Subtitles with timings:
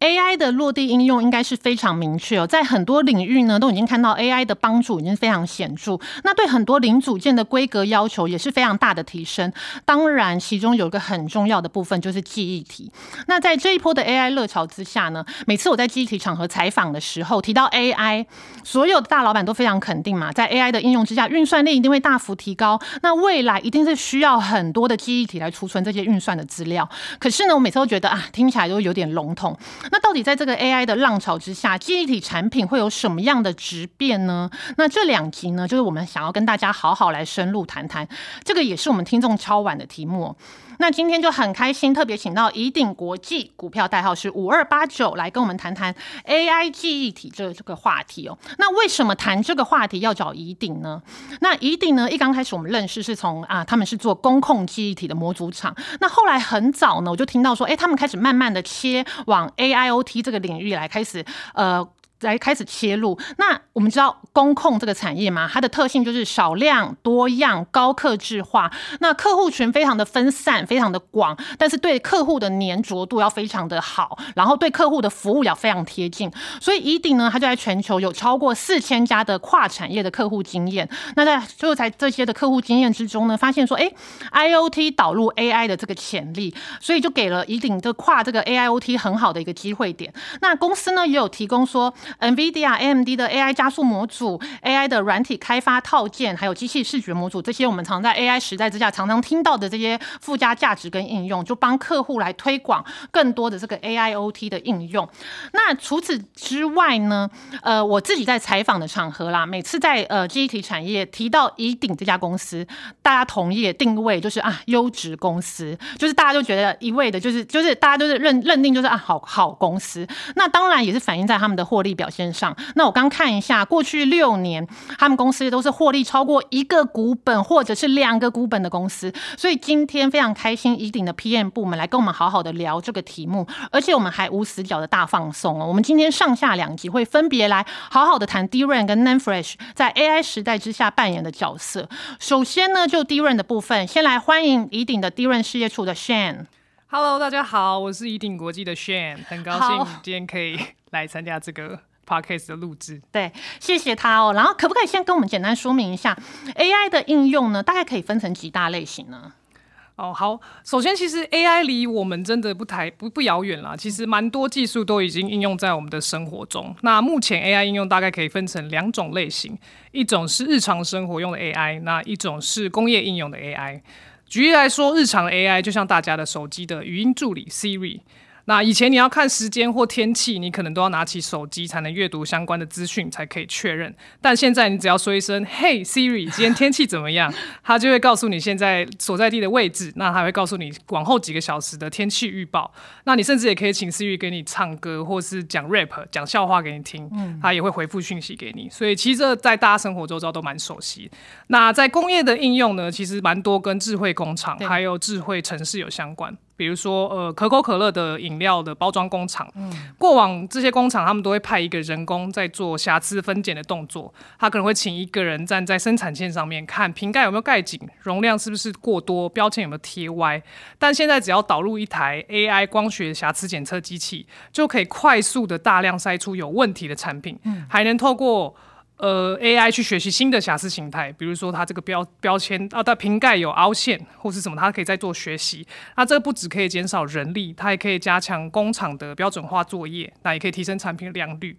[0.00, 5.98] AI 的落地应用应该是非常明确哦，在很多领域呢都已经看到 AI 的帮助已经非常显著。
[6.24, 9.52] 那对很多零组件的规格要求也是非常大的提升。
[9.84, 12.90] 当然，其中有一个很重要的部分就是记忆体。
[13.26, 18.24] 那在这一波的 AI 热潮之下呢，每次我在记忆体场合采访的时候提到 AI，
[18.64, 22.80] 所有的大老板都非常肯定嘛，在 AI 的应用之下，运算力一定会大幅提高。
[23.02, 26.88] 那未来一定是需要很多的记忆体来储存这些运算的资料。
[27.18, 29.54] 可是呢，我每次都觉得啊，听起来都有点笼统。
[29.90, 34.50] 那到底在这个 AI 的浪潮之下，记忆体产品会有什么样的质变呢？
[34.76, 38.08] 那这两集呢，就是我们想要跟大家好好来深入谈谈，
[38.44, 40.36] 这个也是我们听众敲碗的题目。
[40.80, 45.94] 那今天就很开心，特别请到宜鼎国际股票代号是五二八九来跟我们谈谈
[46.26, 48.38] AI 记忆体这这个话题哦。
[48.56, 51.02] 那为什么谈这个话题要找宜鼎呢？
[51.40, 55.76] 那宜鼎呢，一刚开始我们认识是从啊，他们是做工控记忆体的模组厂。
[56.00, 61.86] 那后来很早呢，我就听到说，哎，他们开始慢慢的切往 AIoT 这个领域来，开始呃。
[62.20, 68.70] 来开始切入，那我们知道工控这个产业嘛，它的特性就是少量多样、高客制化。
[69.00, 76.30] 那客户群非常的分散，非常的广，但是对客户的粘着度要非常的好，然后对客户的服务要非常贴近。
[76.60, 80.88] 所以宜鼎呢，它就在全球有超过四千家的跨产业的客户经验。
[81.16, 83.90] 那在就在这些的客户经验之中呢，发现说，哎
[84.32, 90.12] ，IOT 导入 AI 的这个潜力，所以就给了宜鼎的跨这个 AIOT 很好的一个机会点。
[90.42, 91.92] 那公司呢也有提供说。
[92.18, 105.08] NVIDIA、AMD 的 AI 加速模组、AI 的软体开发套件，还有机器视觉模组，这些我们常在 AI 时代之下常常听到的这些附加价值跟应用，就帮客户来推广更多的这个 AIoT 的应用。
[105.52, 107.28] 那除此之外呢？
[107.62, 112.66] 呃，我自己在采访的场合啦，每次在呃记忆体产业提到以鼎这家公司，
[113.02, 120.06] 大家同意定位就是啊优质公司，就是大家就觉得一味的就是就是大家就是认认定就是啊好好公司。
[120.36, 121.90] 那当然也是反映在他们的获利。
[122.00, 124.66] 表现上，那我刚看一下，过去六年
[124.98, 135.66] 他们公司都是获利超过一个股本或者是两个股本的公司，所以今天非常开心，宜鼎的 PM 部门来跟我们好好的聊这个题目，而且我们还无死角的大放送哦。
[135.66, 141.86] 我们今天上下两集会分别来好好的谈 DRAM 跟 Nanfresh 在 AI 时代之下扮演的角色。
[142.18, 146.46] 首先呢，就 DRAM 的部分，先来欢迎宜鼎的 DRAM 事业处的 Shane。
[146.86, 150.58] Hello，大家好，我是宜鼎国际的 Shane，很高兴今天可以
[150.90, 151.89] 来参加这个。
[152.10, 154.32] Podcast 的录制，对，谢谢他哦。
[154.34, 156.18] 然后可不可以先跟我们简单说明一下
[156.56, 157.62] AI 的应用呢？
[157.62, 159.32] 大概可以分成几大类型呢？
[159.94, 163.76] 哦，好，首先其实 AI 离我们真的不太不不遥远啦。
[163.76, 166.74] 其实蛮多技术都已经应用在我们的生活中。
[166.80, 169.56] 那目前 AI 应用大概可以分成两种类型，
[169.92, 173.82] 一种是日常生活用的 AI，那一种是工业应用的 AI。
[174.26, 178.00] 举例来说，日常的 AI 就像大家的手机的语音助理 Siri。
[178.50, 183.94] 那以前你要看时间或天气，你可能都要拿起手机才能阅读相关的资讯，才可以确认。
[184.20, 187.32] 但现在你只要说一声 “Hey Siri，今天天气怎么样”，
[187.62, 189.92] 它就会告诉你现在所在地的位置。
[189.94, 192.74] 那它会告诉你往后几个小时的天气预报。
[193.04, 197.08] 那你甚至也可以请 Siri 给你唱歌，或是讲 rap 讲笑话给你听，
[197.40, 198.68] 它也会回复讯息给你。
[198.68, 201.08] 所以其实这在大家生活周遭都蛮熟悉。
[201.46, 206.36] 那在工业的应用呢，其实蛮多跟智慧工厂还有智慧城市有相关。
[206.60, 209.50] 比如说，呃，可口可乐的饮料的包装工厂，
[209.96, 220.42] 过往这些工厂他们都会派一个人工在做瑕疵分拣的动作，他可能会请一个人站在生产线上面看瓶盖有没有盖紧，容量是不是过多，标签有没有贴歪。
[220.78, 227.38] 但现在只要导入一台 AI 光学瑕疵检测机器，就可以快速的大量筛出有问题的产品，
[227.70, 228.54] 还能透过。
[229.00, 235.66] 呃，AI 去学习新的瑕疵形态，比如说它这个标标签啊，它瓶盖有凹陷或是什么，它可以再做学习。
[235.96, 241.56] 那这个不只可以减少人力，它也可以加强工厂的标准化作业，那也可以提升产品良率。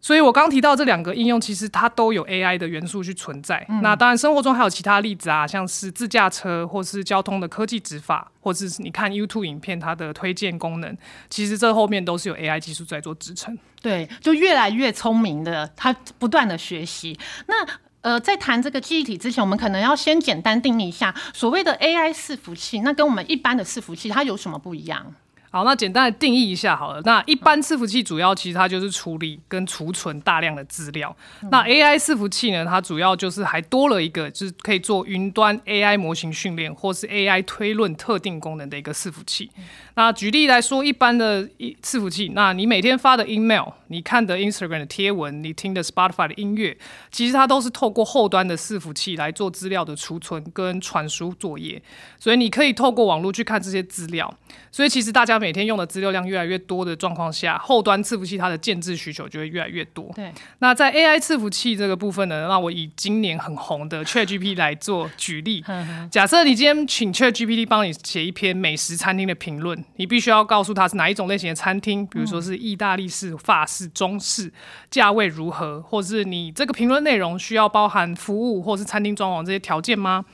[0.00, 3.66] 所以我刚提到这两个应用，其实它都有 AI 的元素去存在。
[3.82, 10.96] 那当然，生活中还有其他例子啊，像是自驾车，或是交通的科技执法，或是你看 YouTube 影片它的推荐功能，
[11.28, 13.58] 其实这后面都是有 AI 技术在做支撑。
[13.82, 17.18] 对，就越来越聪明的，它不断的学习。
[17.46, 17.66] 那
[18.00, 25.12] 呃，在谈这个记忆体之前，我们可能要先简单定义一下所谓的 AI 伺服器，那跟我们一般的伺服器它有什么不一样？
[25.50, 27.00] 好，那简单的定义一下好了。
[27.04, 31.14] 那一般伺服器主要其实它就是处理跟储存大量的资料。
[31.50, 39.50] 那 AI 伺服器呢，它主要就是还多了一个，就是可以做云端 AI 模型训练或是 AI 推论特定功能的一个伺服器。
[39.94, 41.48] 那举例来说，一般的
[41.82, 46.76] 伺服器，那你每天发的 email，你看的 Instagram 的贴文，你听的 Spotify 的音乐，
[47.10, 51.82] 其实它都是透过后端的伺服器来做资料的储存跟传输作业。
[52.18, 54.32] 所以你可以透过网络去看这些资料。
[54.70, 60.10] 所以其实大家每天用的资料量越来越多的状况下，后端伺服器它的建制需求就会越来越多。
[60.14, 60.32] 对。
[60.58, 65.64] 那在 AI 伺服器这个部分呢，那我以今年很红的 ChatGPT 来做举例。
[66.10, 74.52] 假设你今天请 ChatGPT 帮你写一篇美食餐厅的评论，你必须要告诉他是哪一种类型的餐厅，比如说是意大利式、法式、中式，
[74.90, 80.24] 价位如何，或是你这个评论内容需要包含服务或是餐厅装潢这些条件吗？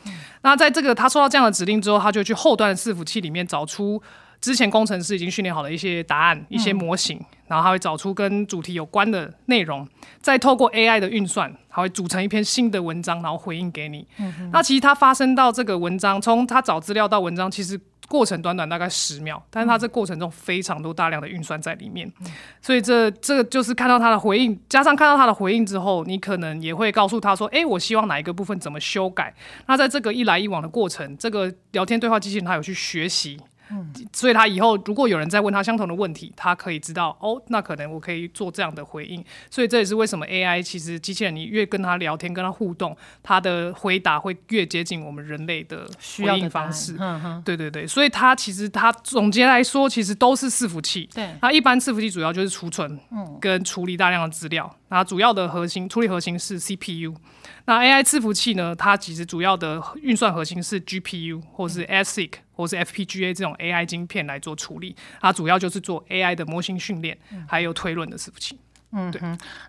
[0.42, 4.02] 那在这个他收到这样的指令之后，他就去后端的伺服器里面找出。
[4.44, 7.18] 之前工程师已经训练好了一些答案、一些模型，
[7.48, 9.88] 然后他会找出跟主题有关的内容，
[10.20, 14.06] 再透过 AI 的运算，他会组成一篇新的文章，然后回应给你。
[14.52, 17.80] 那其实它发生到这个文章，从他找资料到文章，其实。
[18.06, 22.06] 过程短短大概十秒，但是它这过程中非常多大量的运算在里面，
[22.60, 29.34] 所以这这个就是看到他的回应，加上看到他的回应之后，你可能也会告诉他说：“哎，我希望哪一个部分怎么修改。”
[29.66, 33.40] 那在这个一来一往的过程，这个聊天对话机器人它有去学习。
[33.70, 39.24] 嗯，所以他以后如果有人再问他相同的问题，他可以知道哦，那可能我可以做这样的回应。
[39.50, 45.86] 所以这也是为什么 AI 其实机器人你越跟他聊天、跟他互动，他的回答会越接近我们人类的
[46.18, 46.96] 回应方式。
[46.98, 51.08] 嗯对对对，所以它其实它总结来说，其实都是伺服器。
[51.14, 52.98] 对，那一般伺服器主要就是储存
[53.40, 57.14] 跟处理大量的资料，那主要的核心处理核心是 CPU。
[57.66, 58.74] 那 AI 伺服器呢？
[58.76, 64.94] 它其实主要的运算核心是 GPU 或是 ASIC 或是 FPGA 这种 AI 晶片来做处理。
[65.20, 68.58] 它主要就是做 AI 的模型训练，还有推论的伺服器。
[68.92, 69.20] 嗯，对。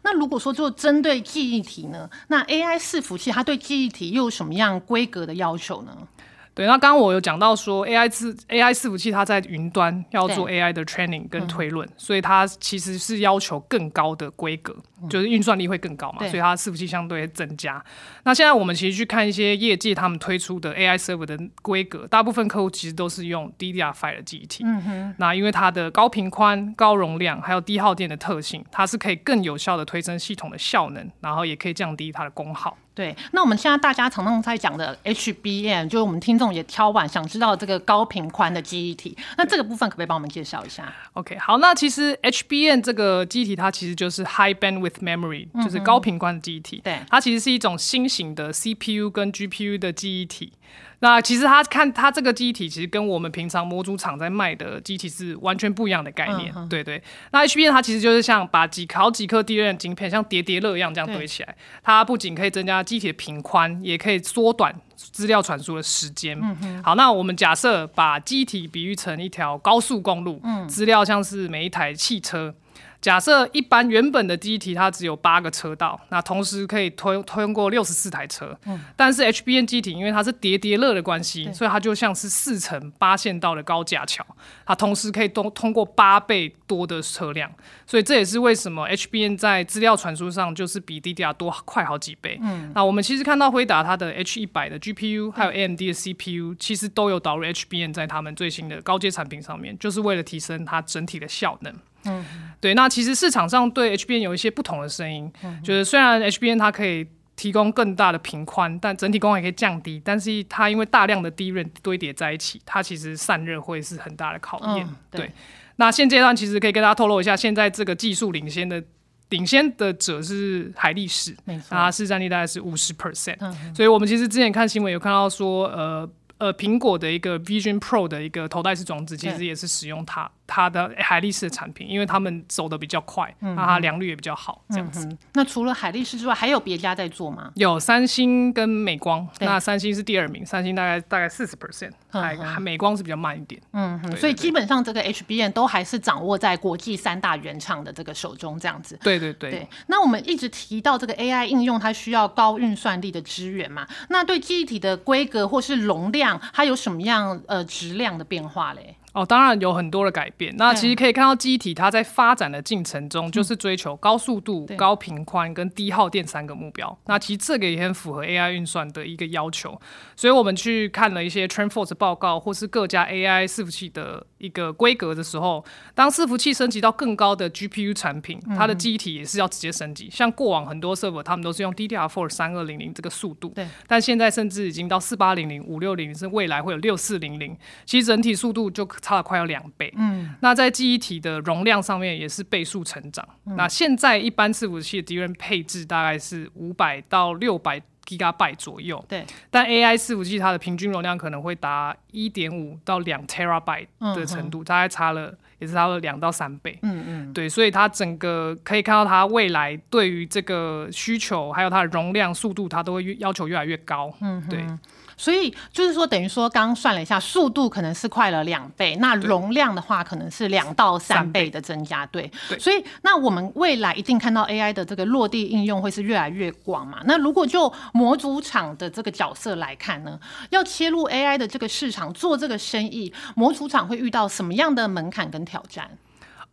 [0.04, 2.08] 那如果说就针对记忆体呢？
[2.28, 6.08] 那 AI 伺服器它对记忆体又有什么样规格的要求呢？
[6.56, 14.74] 对，那刚刚我有讲到说，AI 伺 AI 伺服器它在云端要做 AI 的 training 跟推论，所以它其实是要求更高的规格，
[15.10, 17.84] 就是运算力会更高嘛，所以它伺服器相对增加。
[18.24, 24.64] 那现在我们其实去看一些业界他们推出的 AI server 的规格，大部分客户其实都是用 DDR5 的记忆体。
[24.66, 25.16] 嗯哼。
[25.18, 32.78] 那因为它的高频宽、高容量，还有低耗电的特性，它是可以更有效的推升系统的效能，然后也可以降低它的功耗。
[32.96, 46.82] 对，那我们现在大家常常在讲的 HBM，就是我们听众也挑完想知道这个高频宽的记忆体，那这个部分可不可以帮我们介绍一下？OK，好，那其实 HBM 这个记忆体它其实就是 High Bandwidth Memory，就是高频宽的记忆体。
[46.84, 50.54] 对，它其实是一种新型的 CPU 跟 GPU 的记忆体。
[51.06, 57.00] 那其实它看它这个机体，其实跟我们平常模组厂在卖的机体是完全不一样的概念，对对。
[57.30, 66.42] 那 HBM 它其实就是像把几好几颗 DRAM 晶片像叠叠乐一样这样堆起来，它不仅可以增加机体的频宽，也可以缩短资料传输的时间。
[66.82, 72.56] 好，那我们假设把机体比喻成一条高速公路，资料像是每一台汽车。
[73.06, 78.58] 假设一般原本的机体它只有八个车道，那同时可以通通过六十四台车。
[78.66, 84.26] 嗯，但是 HBN 机体因为它是叠叠乐的关系，所以它就像是四层八线道的高架桥，
[84.66, 87.48] 它同时可以通通过八倍多的车辆。
[87.86, 92.40] 所以这也是为什么 HBN 在资料传输上就是比 DDR 多快好几倍。
[92.42, 101.72] 嗯，那我们其实看到辉达它的 H 一百的 GPU 还有 AMD 的 CPU，其实都有导入 HBN 在他们最新的高阶产品上面，就是为了提升它整体的效能。
[102.06, 102.26] 嗯，
[102.60, 105.32] 对，那其实市场上对 HBN 有一些不同的声音，
[105.64, 114.88] 就是虽然 HBN 它可以提供更大的频宽，但整体功耗也可以降低，但是它因为大量的低润堆叠在一起，它其实散热会是很大的考验。
[115.12, 115.32] 对，
[115.76, 118.82] 那现阶段其实可以跟大家透露一下，现在这个技术领先的
[119.30, 121.36] 领先的者是海力士，
[121.70, 123.38] 它市占率大概是五十 percent，
[123.76, 130.30] 所以我们其实之前看新闻有看到说，呃呃，苹果的一个 Vision Pro 的一个头戴式装置，其实也是使用它。
[130.48, 135.10] 它的海力士的产品，因为他们走的比较快，那它良率也比较好，这样子。
[135.34, 137.52] 那除了海力士之外，还有别家在做吗？
[137.56, 143.62] 有三星跟美光，那三星是第二名，三星大概大概四十 percent，还美光是比较慢一点。
[143.74, 148.98] 嗯，所以基本上这个 HBM 都还是掌握在国际三大原厂的这个手中，这样子。
[149.02, 149.52] 对对对。
[149.52, 149.68] 对。
[149.88, 153.88] 那我们一直提到这个 AI 应用，它需要高运算力的支援嘛？
[154.10, 158.96] 那对记忆体的规格或是容量，它有什么样呃质量的变化嘞？
[159.16, 160.54] 哦，当然有很多的改变。
[160.58, 166.96] 那其实可以看到，机体它在发展的进程中，就是追求高速度、高频宽跟低耗电三个目标。
[167.06, 169.80] 那其实这个也很符合 AI 运算的一个要求。
[170.18, 180.10] 所以我们去看了一些 TrendForce 报告，或是各家 AI 伺服器的一个规格的时候，当伺服器升级到更高的 GPU 产品，它的机体也是要直接升级。
[180.12, 183.66] 像过往很多 server，他们都是用 DDR4 三二零零这个速度，对。
[183.88, 187.56] 但现在甚至已经到四八零零、五六零，是未来会有六四零零。
[187.86, 193.24] 其实整体速度就差了快要两倍，嗯，那在记忆体的容量上面也是倍数成长。
[193.44, 199.24] 那现在一般伺服器的敌人配置大概是五百到六百 Gigabyte 左右，对。
[199.52, 203.86] 但 AI 伺服器它的平均容量可能会达一点五到两 Terabyte
[204.16, 207.48] 的程度，大概差了也是差了两到三倍，嗯嗯，对。
[207.48, 214.66] 所以它整个可以看到它未来对于这个需求还有它的容量速度，它都会越要求越来越高，嗯，对。
[215.18, 222.06] 所以就是说，等于说，刚刚算了一下，速度可能是快了两倍，那容量的话，可能是两到三倍的增加。
[222.08, 227.00] 对，所以那我们未来一定看到 AI 的这个落地应用会是越来越广嘛？
[227.06, 230.20] 那如果就模组厂的这个角色来看呢，
[230.50, 235.90] 要切入 AI 的这个市场做这个生意，模组厂会遇到什么样的门槛跟挑战？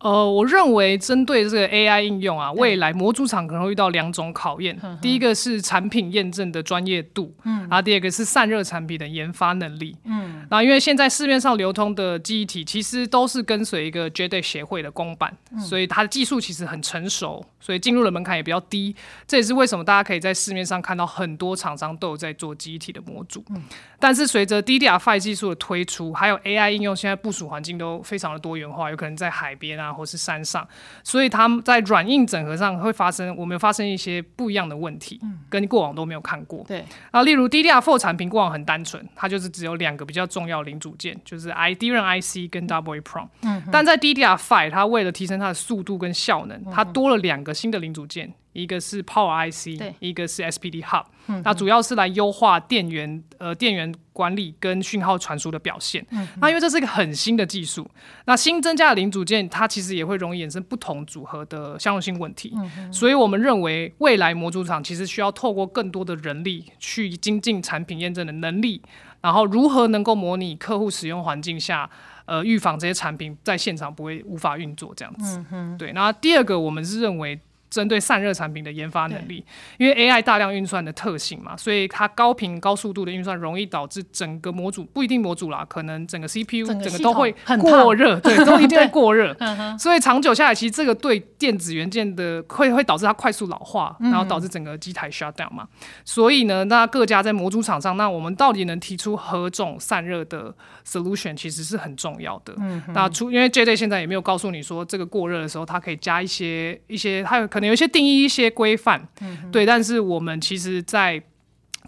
[0.03, 4.77] 呃，我认为针对这个 AI 应用啊，未来模组厂可能会遇到两种考验。
[5.01, 18.93] 第一个是产品验证的专业度，嗯，然后第二个是散热产品的研发能力，嗯，那因为现在市面上流通的记忆体其实都是跟随一个 JEDEC 协会的公版，所以它的技术其实很成熟，所以进入的门槛也比较低。
[19.25, 23.41] 这也是为什么大家可以在市面上看到很多厂商都有在做记忆体的模组。
[23.49, 23.63] 嗯
[24.03, 29.93] 但是随着 DDR5 技术的推出，还有 AI 应用，现在部署环境都非常的多元化，有可能在海边啊。
[29.93, 30.67] 或是山上，
[31.03, 36.65] 所以他们在软硬整合上会发生，我们发生一些不一样的问题，跟过往都没有看过。
[36.67, 43.27] 对，啊，例如 DDR4 产品过往很单纯，它就是只有两个比较重要零组件，就是 i d r n IC 跟 Double EEPROM。
[43.43, 48.33] 嗯，但在 DDR5，它为了提升它的速度跟效能，它多了两个新的零组件。
[48.53, 51.05] 一个是 Power IC，一个是 SPD Hub，
[51.43, 56.05] 那主要是来优化电源呃电源管理跟讯号传输的表现。
[56.39, 57.89] 那因为这是一个很新的技术，
[58.25, 62.53] 那新增加的零组件它其实也会容易衍生不同组合的相容性问题。
[62.91, 68.83] 所以我们认为未来模组厂其实需要透过更多的人力去精进产品验证的能力，
[69.21, 71.89] 然后如何能够模拟客户使用环境下，
[72.25, 75.43] 呃预防这些产品在现场不会无法运作这样子。
[75.77, 77.39] 对，那第二个我们是认为。
[77.73, 79.43] 针对散热产品的研发能力，
[79.79, 89.35] 因为 AI 大量运算的特性嘛，所以它高频高速度的运算容易导致整个模组不一定模组啦，可能整个 CPU 整个都会过热，对，都一定会过热。
[89.79, 95.67] 所以长久下来，其实这个对电子元件的会会导致它快速老化，然后导致整个机台 shut down 嘛。
[96.05, 100.53] 所以呢，那各家在模组厂商，那我们到底能提出何种散热的
[100.85, 102.53] solution，其实是很重要的。
[102.89, 107.62] 那出因为 JD 现在也没有告诉你说，这个过热的时候，它可以加一些一些，它有可能。
[107.67, 109.07] 有一些定义一些规范，
[109.51, 111.21] 对，但是我们其实，在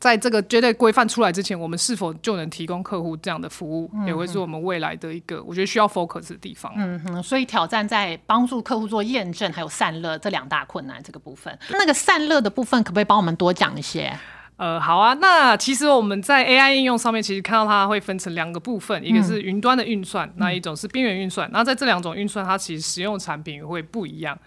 [0.02, 6.72] 在这个绝对规范出来之前，我们是否就能提供客户这样的服务，也会是我们未来的一个我觉得需要 focus 的地方。
[6.76, 11.58] 嗯哼，所以挑战在帮助客户做验证，还有散热这两大困难这个部分。
[11.70, 14.12] 那个散热的部分，可不可以帮我们多讲一些？
[14.58, 15.14] 呃，好啊。
[15.16, 21.50] 那其实我们在 AI 应用上面，其实看到它会分成两个部分，一个是云端的运算，那一种是边缘运算。
[21.54, 24.38] 那在这两种运算，它其实使用产品会不一样。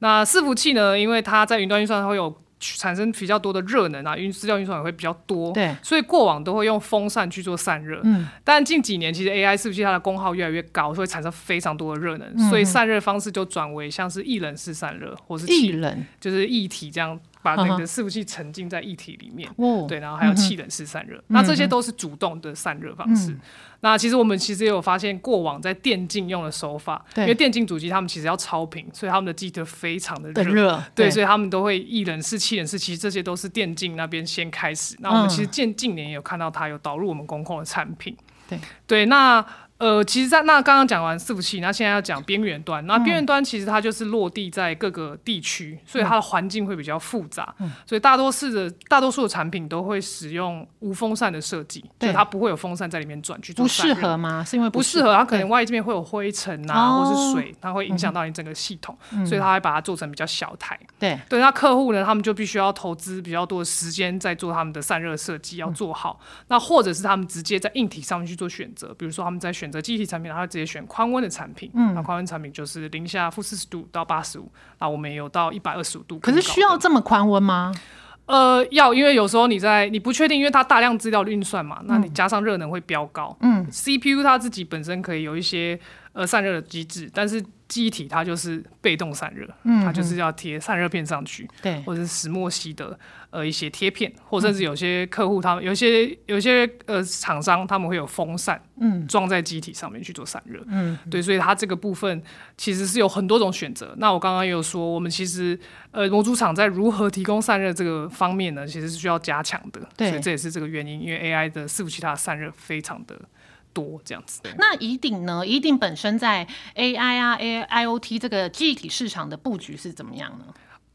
[0.00, 0.98] 那伺服器呢？
[0.98, 8.00] 因为它在云端运算，它会有产生比较多的热能啊，运资料运算也会比较多，对，所以过往都会用风扇去做散热。
[8.04, 19.48] 嗯，但近几年其实 AI 伺服器它的功耗越来越高，所以产生非常多的热能，所以散热方式就转为像是液冷式散热，或是液冷，就是液体这样把那个伺服器沉浸在液体里面。
[19.56, 23.36] 哦，对，然后还有气冷式散热，那这些都是主动的散热方式。
[23.82, 34.94] 那其实我们其实也有发现，过往在电竞用的手法，因为电竞主机他们其实要超频，所以他们的机体非常的热，对，所以他们都会一冷式、气冷式，其实这些都是电竞那边先开始。
[35.00, 38.14] 那我们其实近近年也有看到它有导入我们工控的产品，
[38.48, 39.44] 对对，那。
[39.80, 42.86] 呃，其实，在那刚刚讲完伺服器，那现在要讲边缘端。
[42.86, 47.54] 那边缘端其实它就是落地在各个地区，所以它的环境会比较复杂。
[47.86, 53.64] 所以大多数的大多数的产品都会使用无风扇的设计，对它不会有风扇在里面转去做。
[53.64, 54.44] 不适合吗？
[54.44, 55.16] 是因为不适合？
[55.16, 58.94] 它可能外这边会有灰尘啊，或是水，它会影响到你整个系统，
[59.24, 60.78] 所以它会把它做成比较小台。
[60.98, 66.20] 对对，那客户呢，他们就必须要投资比较多的时间在做他们的散热设计，要做好。
[66.48, 76.18] 那或者是他们直接在硬体上面去做选择，比如说他们在选择机体产品，然后直接选宽温的产品，嗯，那宽温产品就是零下负四十度到八十五，那我们也有到一百二十五度。
[76.18, 77.72] 可是需要这么宽温吗？
[78.26, 83.36] 呃，要，因为有时候你在你不确定，因为它大量资料运算嘛，那你加上热能会飙高。
[83.40, 85.76] 嗯，CPU 它自己本身可以有一些
[86.12, 89.48] 呃散热的机制，但是记忆体它就是被动散热，
[89.84, 92.98] 它就是要贴散热片上去，对，或者是石墨烯的
[93.30, 102.20] 呃一些贴片，或甚至有些客户他们有些有些呃厂商他们会有风扇，嗯，装在机体上面去做散热，嗯，对，所以它这个部分
[102.56, 103.94] 其实是有很多种选择。
[103.98, 105.56] 那我刚刚也有说，我们其实
[105.92, 113.14] 呃模组厂在如何提供散热这个方面呢，其实是需要加强的，对所以这也是这个原因，因为 AI 的伺服器它的散热非常的
[113.72, 114.40] 多，这样子。
[114.42, 115.46] 对那宜鼎呢？
[115.46, 120.46] 宜鼎本身在 AI 啊、AI、IoT 这个记忆体市场的布局是怎么样呢？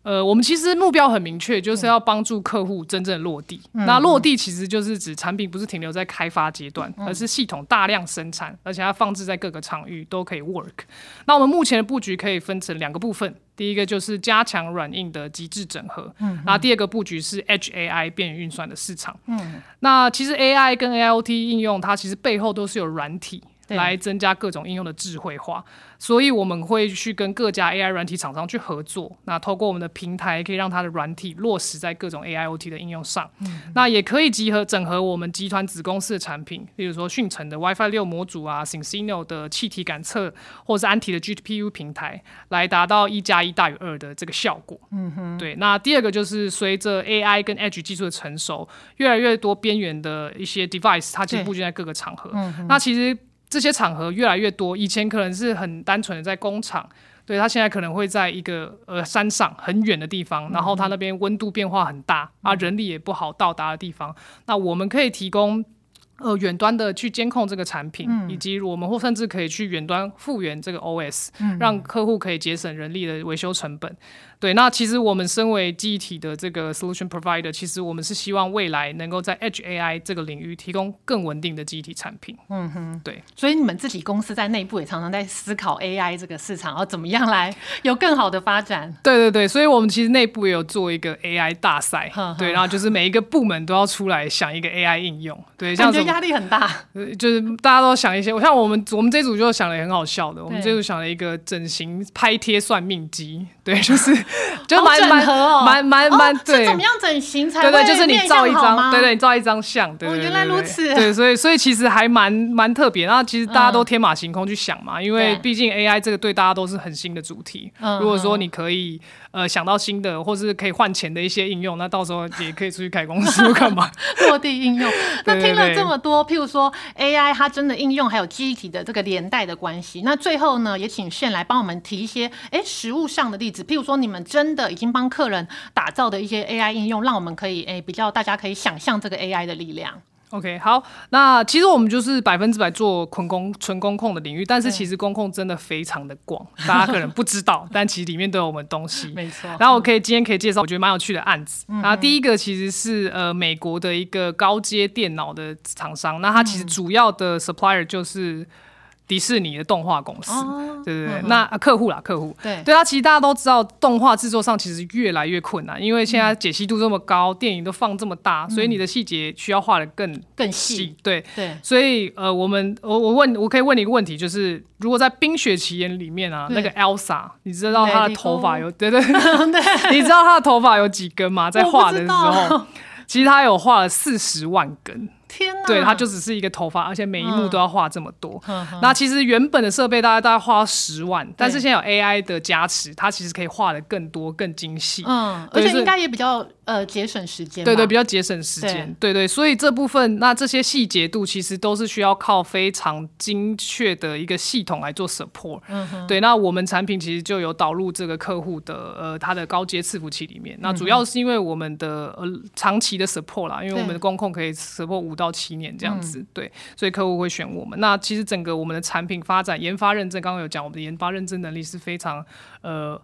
[0.04, 3.60] 呃，我们其实目标很明确，就是要帮助客户真正落地。
[3.72, 10.84] 那落地其实就是指产品不是停留在开发阶段，而是系统大量生产，而且它放置在各个场域都可以 work。
[11.26, 23.42] 那我们目前的布局可以分成两个部分，第一个就是加强软硬的极致整合，嗯，那第二个布局是 Edge AI 便于运算的市场，嗯，那其实 AI 跟 AIoT 应用，它其实背后都是有软体。
[23.68, 25.64] 对来增加各种应用的智慧化，
[25.98, 29.12] 所以我们会去跟各家 AI 软体厂商去合作。
[29.26, 33.30] 那透过我们的平台，可以让它的软体落实在各种 AIoT 的应用上。
[33.74, 44.80] 那也可以集合整合我们集团子公司的产品，例如说讯城的 WiFi 六模组啊，Syncino 的气体感测，或是安体的 GPU 平台，来达到一加一大于二的这个效果。
[44.92, 45.56] 嗯哼，对。
[45.56, 48.68] 那第二个就是随着 AI 跟 Edge 技术的成熟，
[48.98, 52.32] 越来越多边缘的一些 device，它其实布局在各个场合。
[52.68, 53.18] 那其实
[53.56, 56.86] 这些场合越来越多，以前可能是很单纯的在工厂，
[57.26, 64.14] 对他现在可能会在一个呃山上很远的地方，然后他那边温度变化很大啊，人力也不好到达的地方，
[64.48, 65.64] 那我们可以提供。
[66.18, 71.28] 呃，远端的去监控这个产品，以及我们或甚至可以去远端复原这个 OS，、
[71.60, 73.94] 让客户可以节省人力的维修成本。
[74.40, 82.38] 对，那其实我们身为记忆体的这个 solution provider，其实我们是希望未来能够在 Edge AI 这个领域提供更稳定的记忆体产品。
[82.50, 83.22] 嗯哼，对。
[83.36, 88.96] 所以你们自己公司在内部也常常在思考 AI 这个市场，要怎么样来有更好的发展。
[89.04, 104.14] 对对对，所以我们其实内部也有做一个 AI 大赛对，然后就是每一个部门都要出来想一个 AI 应用，对，像什么感觉压力很大，呃就是大家都想一些，我像我们我们这组就想了很好笑的，我们对这组想了一个整形拍贴算命机，对，就是
[104.68, 105.26] 就蛮蛮
[105.64, 106.66] 蛮蛮蛮哦对。
[106.66, 110.94] 怎么样整形才对就是你照一张，对对，你照一张相，对对对哦原来如此。
[110.96, 113.06] 对，所以所以其实还蛮蛮特别。
[113.06, 117.72] 然后其实大家都天马行空去想嘛，因为毕竟 AI 这个对大家都是很新的主题。
[117.80, 119.00] 嗯如果说你可以
[119.36, 123.92] 呃想到新的，或是可以换钱的一些应用，那到时候也可以出去开公司干嘛？
[124.30, 124.90] 落地应用。
[125.26, 130.04] 那听了对这么多，譬如说 AI 它真的应用，还有记忆体的这个连带的关系。
[130.06, 140.02] 那最后呢，也请炫来帮我们提一些哎实物上的例子，譬如说你们真的已经帮客人打造的一些 AI 应用，让我们可以哎比较大家可以想象这个 AI 的力量。
[140.32, 149.14] OK，好，那其实我们就是百分之百做纯工纯工控的领域，但是其实工控真的非常的广，大家可能不知道， 但其实里面都有我们东西。
[149.16, 151.66] 没错然后我可以今天可以介绍，我觉得蛮有趣的案子。
[151.68, 158.46] 然后第一个其实是呃美国的一个高阶电脑的厂商，那它其实主要的 supplier 就是
[159.08, 161.22] 迪士尼的动画公司，哦对对对。
[161.28, 162.36] 那、呃客户啦，客户。
[162.42, 162.62] 对。
[162.64, 179.00] 对他，其实大家都知道，动画制作上其实越来越困难，因为现在解析度这么高，电影都放这么大，所以你的细节需要画的更更细，对，对，所以呃，我们我我问，我可以问你一个问题，就是如果在《冰雪奇缘》里面啊，那个 Elsa，你知道她的头发有对 对，
[179.92, 181.52] 你知道她的头发有几根吗？
[181.52, 182.66] 在画的时候，
[183.06, 185.10] 其实她有画了四十万根。
[185.66, 188.42] 对，它就只是一个头发，而且每一幕嗯都要画这么多。
[188.82, 195.04] 那其实原本的设备大概大概花十万，但是现在有 AI 的加持，它其实可以画的更多、更精细。
[195.08, 197.66] 嗯，而且应该也比较呃节省时间吧。
[197.66, 198.96] 对对，比较节省时间。
[199.00, 205.62] 对对，所以这部分那这些细节度其实都是需要靠非常精确的一个系统来做 support。
[205.68, 206.08] 嗯哼。
[206.08, 210.58] 对，那我们产品其实就有导入这个客户的呃他的高阶伺服器里面。
[210.62, 212.26] 那主要是因为我们的呃
[212.56, 216.26] 长期的 support 啦，因为我们的工控可以 support 五到七年这样子。
[216.34, 217.80] 对，所以客户会选我们。
[217.80, 222.26] 那其实整个我们的产品发展、研发认证，刚刚有讲，我们的研发认证能力是非常
[222.62, 223.02] 呃。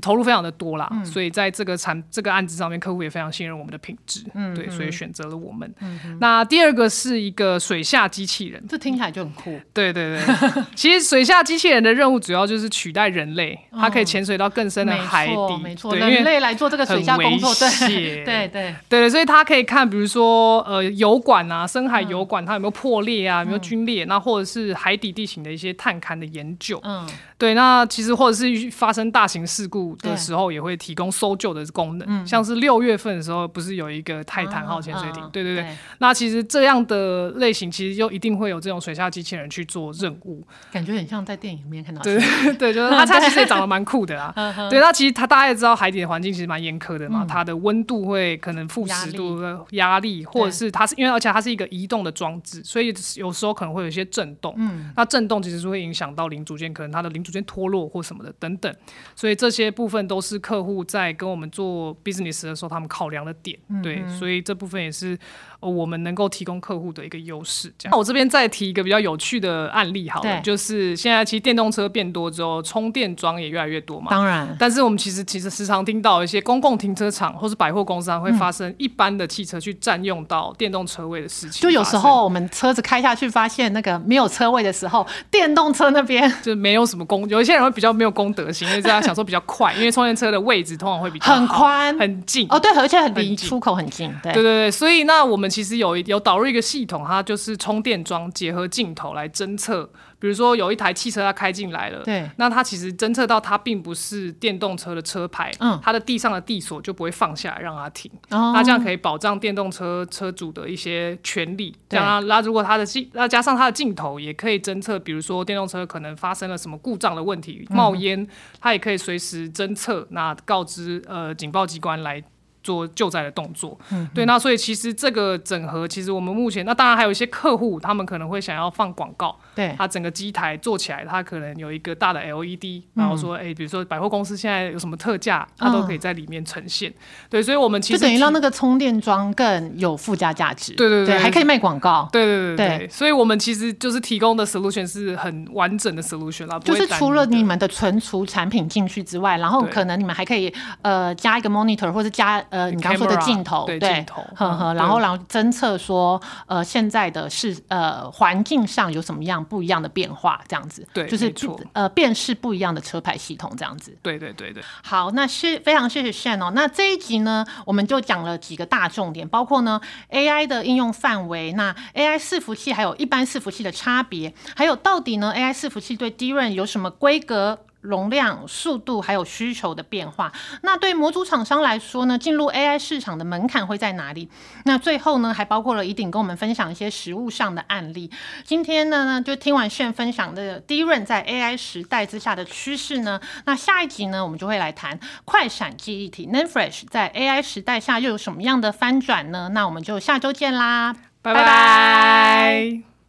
[0.00, 4.24] 投入非常的多啦，所以在这个产这个案子上面，客户也非常信任我们的品质，
[4.54, 5.72] 对，所以选择了我们。
[6.20, 9.58] 那第二个是一个水下机器人，这听起来就很酷。
[9.72, 10.34] 对对对，
[10.74, 26.80] 其实水下机器人的任务主要就是取代人类，它可以潜水到更深的海底，错没错，对，人类来做这个水下工作，对对对，对，所以它可以看，比如说呃油管啊，深海油管它有没有破裂啊，有没有皲裂，那或者是海底地形的一些探勘的研究。
[26.82, 32.26] 嗯，对，那其实或者是发生大型事故故的时候，也会提供搜救的功能。
[32.26, 35.22] 像是六月份的时候，不是有一个泰坦号潜水艇？
[35.32, 35.76] 对对对。
[35.98, 40.44] 那其实这样的类型，其实就一定会有这种水下机器人去做任务。
[40.72, 42.02] 感觉很像在电影里面看到。
[42.02, 42.18] 对
[42.58, 44.32] 对，就是它， 它其实也长得蛮酷的啊。
[44.68, 47.24] 对，那其实它大家也知道，海底的环境其实蛮严苛的嘛。
[47.28, 54.54] 它的温度会可能负十度的压力，或者是它是因为而且它是一个移动的装置，所以有时候可能会有一些震动。
[54.56, 54.92] 嗯。
[54.96, 58.74] 那震动其实是会影响到零组件，可能它的零组件脱落或什么的等等。
[59.14, 63.58] 所以这些部分都是客户在跟我们做 business 的时候，他们考量的点。
[63.82, 65.18] 对，所以这部分也是。
[65.60, 67.90] 我们能够提供客户的一个优势，这样。
[67.92, 74.06] 那我这边再提一个比较有趣的案例，好了，就是现在其实电动车变多之后，充电桩也越来越多嘛。
[74.10, 74.48] 当然。
[74.58, 81.60] 但是我们其实其实时常听到一些公共停车场或是百货公司会发生一般的汽车去占用到电动车位的事情。
[81.60, 87.28] 就有时候我们车子开下去，发现那个没有车位的时候，电动车那边就没有什么公。
[87.28, 92.46] 有一些人会比较没有公德心，因为大家想说比较快，因为充电车的位置通常会比较很宽很近。
[92.48, 94.12] 哦，对，而且很离出口很近。
[94.22, 96.18] 对对对，所以那我们其实有一有。
[96.28, 99.88] 导入一个系统，它就是充电桩结合镜头来侦测。
[100.18, 108.10] 比如说有一台汽车它开进来了，对，那它其实侦测到它并不是电动车的车牌，嗯，它的地上的地锁就不会放下来让它停。
[108.28, 111.74] 那这样可以保障电动车车主的一些权利。
[111.88, 118.28] 这样，那如果它的镜，那加上它的镜头也可以侦测，比如说电动车可能发生了什么故障的问题，冒烟，
[118.60, 122.22] 它也可以随时侦测，那告知呃警报机关来。
[122.68, 136.92] 做救灾的动作，嗯对，那所以其实这个整合，其实我们目前那当然还有一些客户，他们可能会想要放广告，对，他整个机台做起来，他可能有一个大的 LED，然后说，哎，比如说百货公司现在有什么特价，它都可以在里面呈现，
[137.30, 150.52] 对，所以我们其实就等于让那个充电桩更有附加价值，对对对，还可以卖广告，对对对对，所以我们其实就是提供的 solution 是很完整的 solution 啦，就是除了你们的存储产品进去之外，然后可能你们还可以
[150.82, 153.38] 呃加一个 monitor 或者加呃你刚刚说的镜。
[153.38, 161.32] 镜头对镜头，呵呵，然后然后侦测说，呃，现在的是呃环境上有什么样不一样的变化，这样子，对，就是
[161.72, 164.60] 呃辨识不一样的车牌系统，这样子，对对对对。
[164.82, 166.50] 好，那是非常谢谢 Shan 哦。
[166.54, 177.60] 那这一集呢，我们就讲了几个大重点，包括呢 AI 的应用范围，那 AI 伺服器还有一般伺服器的差别，还有到底呢 AI 伺服器对 DRAM 有什么规格？
[177.88, 180.30] 容量、速度还有需求的变化，
[180.62, 184.28] 那对模组厂商来说呢，进入 AI 市场的门槛会在哪里？
[184.66, 188.10] 那最后呢，还包括了一定跟我们分享一些实物上的案例。
[188.44, 199.50] 今天呢，就听完炫分享的第一润在 AI 时代之下的趋势呢，那下一集呢，我们就会来谈快闪记忆体 n a n Flash 在 AI 时代下又有什么样的翻转呢？
[199.54, 202.87] 那我们就下周见啦，拜拜。